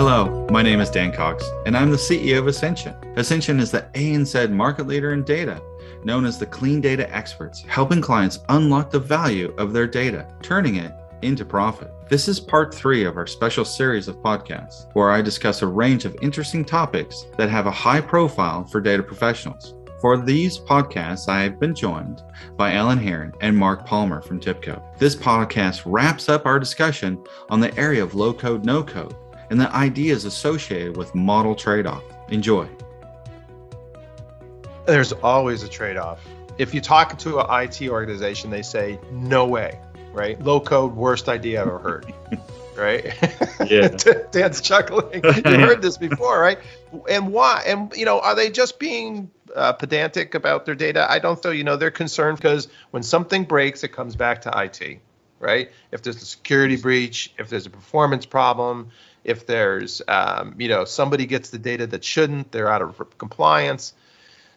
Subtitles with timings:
[0.00, 2.94] Hello, my name is Dan Cox, and I'm the CEO of Ascention.
[3.16, 5.60] Ascention is the ANZ market leader in data,
[6.04, 10.76] known as the Clean Data Experts, helping clients unlock the value of their data, turning
[10.76, 11.92] it into profit.
[12.08, 16.06] This is part three of our special series of podcasts, where I discuss a range
[16.06, 19.74] of interesting topics that have a high profile for data professionals.
[20.00, 22.22] For these podcasts, I have been joined
[22.56, 24.96] by Alan Heron and Mark Palmer from TIBCO.
[24.96, 29.14] This podcast wraps up our discussion on the area of low code, no code,
[29.50, 32.04] and the ideas associated with model trade off.
[32.28, 32.68] Enjoy.
[34.86, 36.24] There's always a trade off.
[36.58, 39.78] If you talk to an IT organization, they say, no way,
[40.12, 40.40] right?
[40.42, 42.12] Low code, worst idea I've ever heard.
[42.76, 43.14] right?
[43.68, 43.88] Yeah.
[44.30, 45.22] Dan's chuckling.
[45.24, 46.58] You've heard this before, right?
[47.08, 47.62] And why?
[47.66, 51.10] And you know, are they just being uh, pedantic about their data?
[51.10, 51.50] I don't know.
[51.50, 55.00] You know, they're concerned because when something breaks, it comes back to IT,
[55.38, 55.70] right?
[55.92, 58.90] If there's a security breach, if there's a performance problem,
[59.24, 63.92] if there's, um, you know, somebody gets the data that shouldn't, they're out of compliance.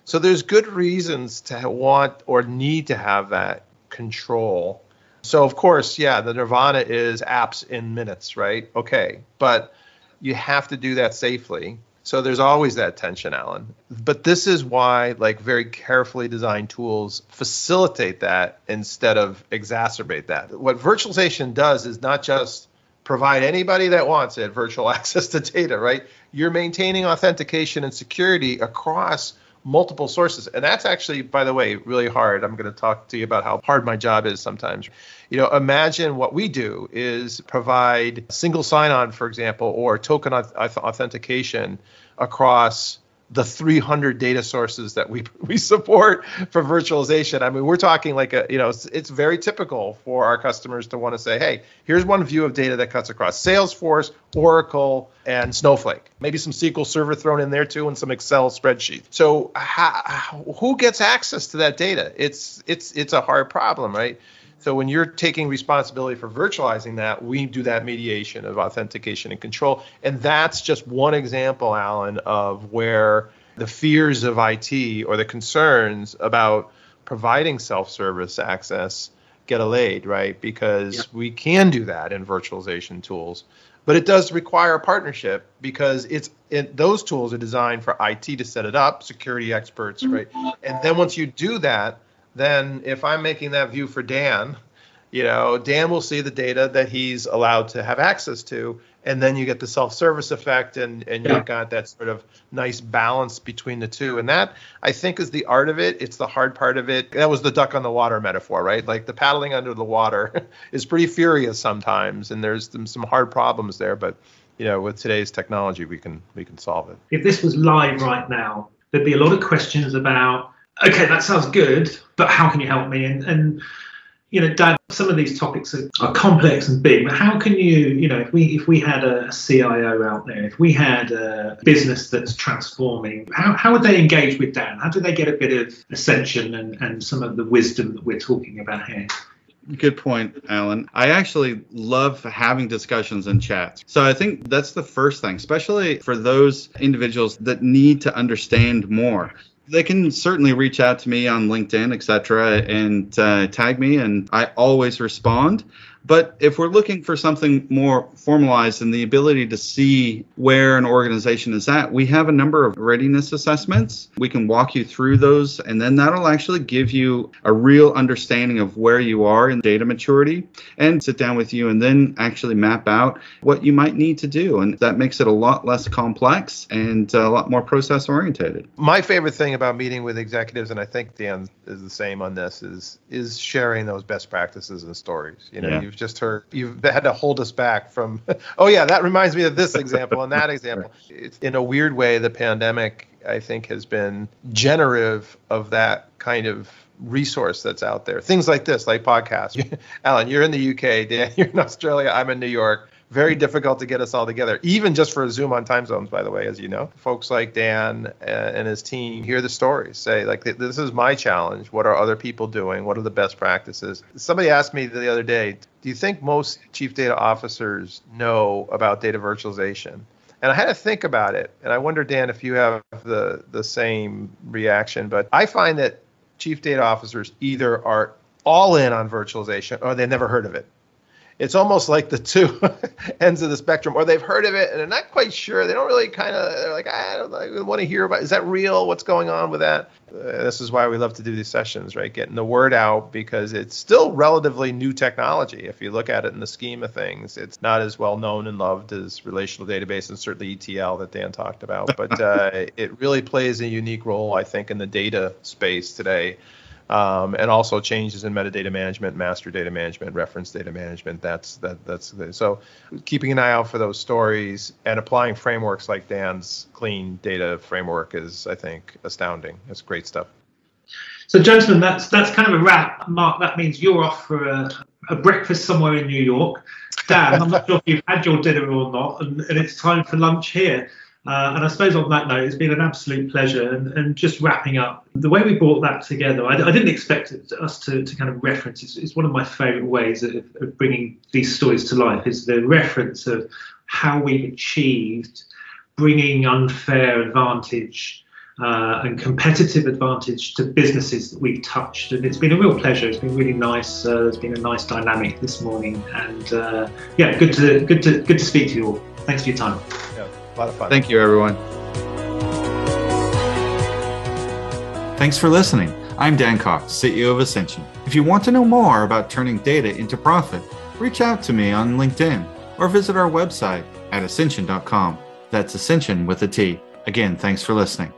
[0.06, 4.82] So there's good reasons to want or need to have that control.
[5.22, 8.70] So of course, yeah, the nirvana is apps in minutes, right?
[8.76, 9.74] Okay, but
[10.20, 11.80] you have to do that safely.
[12.06, 13.74] So there's always that tension, Alan.
[13.90, 20.58] But this is why like very carefully designed tools facilitate that instead of exacerbate that.
[20.60, 22.68] What virtualization does is not just
[23.04, 26.04] provide anybody that wants it virtual access to data, right?
[26.32, 30.48] You're maintaining authentication and security across multiple sources.
[30.48, 32.44] And that's actually, by the way, really hard.
[32.44, 34.90] I'm going to talk to you about how hard my job is sometimes.
[35.30, 40.34] You know, imagine what we do is provide single sign on, for example, or token
[40.34, 41.80] authentication
[42.18, 43.00] across
[43.34, 47.42] the 300 data sources that we we support for virtualization.
[47.42, 50.88] I mean, we're talking like a you know it's, it's very typical for our customers
[50.88, 55.12] to want to say, hey, here's one view of data that cuts across Salesforce, Oracle,
[55.26, 56.04] and Snowflake.
[56.20, 59.04] Maybe some SQL Server thrown in there too, and some Excel spreadsheet.
[59.10, 62.14] So how, who gets access to that data?
[62.16, 64.20] It's it's it's a hard problem, right?
[64.64, 69.42] So when you're taking responsibility for virtualizing that, we do that mediation of authentication and
[69.42, 69.84] control.
[70.02, 76.16] And that's just one example, Alan, of where the fears of IT or the concerns
[76.18, 76.72] about
[77.04, 79.10] providing self-service access
[79.48, 80.40] get allayed, right?
[80.40, 81.06] Because yep.
[81.12, 83.44] we can do that in virtualization tools.
[83.84, 88.38] But it does require a partnership because it's it, those tools are designed for IT
[88.38, 90.14] to set it up, security experts, mm-hmm.
[90.14, 90.56] right?
[90.64, 92.00] And then once you do that,
[92.36, 94.58] then if I'm making that view for Dan,
[95.12, 99.22] you know, Dan will see the data that he's allowed to have access to, and
[99.22, 101.36] then you get the self-service effect, and and yeah.
[101.36, 104.18] you've got that sort of nice balance between the two.
[104.18, 106.02] And that I think is the art of it.
[106.02, 107.12] It's the hard part of it.
[107.12, 108.84] That was the duck on the water metaphor, right?
[108.84, 113.30] Like the paddling under the water is pretty furious sometimes, and there's some, some hard
[113.30, 114.16] problems there, but
[114.58, 116.98] you know, with today's technology, we can we can solve it.
[117.12, 120.53] If this was live right now, there'd be a lot of questions about
[120.86, 123.06] okay, that sounds good, but how can you help me?
[123.06, 123.62] And, and
[124.34, 127.54] you know, Dad, some of these topics are, are, complex and big, but how can
[127.54, 131.12] you, you know, if we if we had a CIO out there, if we had
[131.12, 134.80] a business that's transforming, how, how would they engage with Dan?
[134.80, 138.04] How do they get a bit of Ascention and, and some of the wisdom that
[138.04, 139.06] we're talking about here?
[139.78, 140.90] Good point, Alan.
[140.96, 143.84] I actually love having discussions and chats.
[143.86, 148.90] So I think that's the first thing, especially for those individuals that need to understand
[148.90, 149.32] more
[149.68, 154.30] they can certainly reach out to me on LinkedIn, etc., and uh, tag me, and
[154.34, 155.64] I always respond.
[156.06, 160.86] But if we're looking for something more formalized and the ability to see where an
[160.86, 164.10] organization is at, we have a number of readiness assessments.
[164.18, 168.60] We can walk you through those, and then that'll actually give you a real understanding
[168.60, 170.48] of where you are in data maturity
[170.78, 174.28] and sit down with you and then actually map out what you might need to
[174.28, 174.60] do.
[174.60, 178.68] And that makes it a lot less complex and a lot more process oriented.
[178.76, 182.36] My favorite thing about meeting with executives, and I think Dan is the same on
[182.36, 185.50] this, is is sharing those best practices and stories.
[185.52, 188.22] You know, yeah you've just heard you've had to hold us back from
[188.58, 190.92] oh yeah that reminds me of this example and that example.
[191.10, 196.48] It's, in a weird way the pandemic i think has been generative of that kind
[196.48, 196.70] of
[197.00, 198.22] resource that's out there.
[198.22, 199.78] Things like this like podcasts.
[200.06, 203.80] Alan you're in the uk dan you're in australia i'm in new york very difficult
[203.80, 206.32] to get us all together, even just for a Zoom on time zones, by the
[206.32, 206.90] way, as you know.
[206.96, 211.14] Folks like Dan uh, and his team hear the stories, say, like, this is my
[211.14, 211.68] challenge.
[211.68, 212.86] What are other people doing?
[212.86, 214.04] What are the best practices?
[214.16, 219.00] Somebody asked me the other day, do you think most chief data officers know about
[219.00, 220.02] data virtualization?
[220.42, 221.52] And I had to think about it.
[221.64, 225.08] And I wonder, Dan, if you have the, the same reaction.
[225.08, 226.00] But I find that
[226.40, 230.66] chief data officers either are all in on virtualization or they never heard of it
[231.44, 232.58] it's almost like the two
[233.20, 235.68] ends of the spectrum, or they've heard of it and they're not quite sure.
[235.68, 238.24] They don't really kind of they're like, I don't I want to hear about.
[238.24, 238.88] Is that real?
[238.88, 239.92] What's going on with that?
[240.10, 242.14] Uh, this is why we love to do these sessions, right?
[242.14, 245.68] Getting the word out because it's still relatively new technology.
[245.68, 248.48] If you look at it in the scheme of things, it's not as well known
[248.48, 251.98] and loved as relational database and certainly ETL that Dan talked about.
[251.98, 256.38] But uh, it really plays a unique role, I think, in the data space today
[256.94, 261.22] um, and also changes in metadata management, master data management, reference data management.
[261.24, 262.60] That's that that's the, so
[263.06, 268.14] keeping an eye out for those stories and applying frameworks like Dan's clean data framework
[268.14, 269.60] is, I think, astounding.
[269.70, 270.28] It's great stuff.
[271.26, 273.10] So, gentlemen, that's that's kind of a wrap.
[273.10, 274.70] Mark, that means you're off for a,
[275.10, 276.64] a breakfast somewhere in New York.
[277.08, 280.04] Dan, I'm not sure if you've had your dinner or not, and, and it's time
[280.04, 280.92] for lunch here.
[281.26, 283.74] Uh, and I suppose on that note, it's been an absolute pleasure.
[283.74, 287.32] And, and just wrapping up, the way we brought that together, I, I didn't expect
[287.32, 288.84] it, us to, to kind of reference.
[288.84, 292.46] It's, it's one of my favourite ways of, of, bringing these stories to life is
[292.46, 293.50] the reference of
[293.86, 295.44] how we've achieved
[295.96, 298.26] bringing unfair advantage
[298.62, 302.12] uh, and competitive advantage to businesses that we've touched.
[302.12, 303.08] And it's been a real pleasure.
[303.08, 304.06] It's been really nice.
[304.06, 308.22] Uh, there's been a nice dynamic this morning, and uh, yeah, good to good to
[308.22, 309.02] good to speak to you all.
[309.26, 309.80] Thanks for your time.
[310.56, 310.90] A lot of fun.
[310.90, 311.56] Thank you, everyone.
[315.18, 315.92] Thanks for listening.
[316.18, 317.84] I'm Dan Cox, CEO of Ascention.
[318.06, 320.62] If you want to know more about turning data into profit,
[321.00, 322.48] reach out to me on LinkedIn
[322.78, 325.18] or visit our website at ascention.com.
[325.50, 326.80] That's Ascention with a T.
[327.08, 328.14] Again, thanks for listening.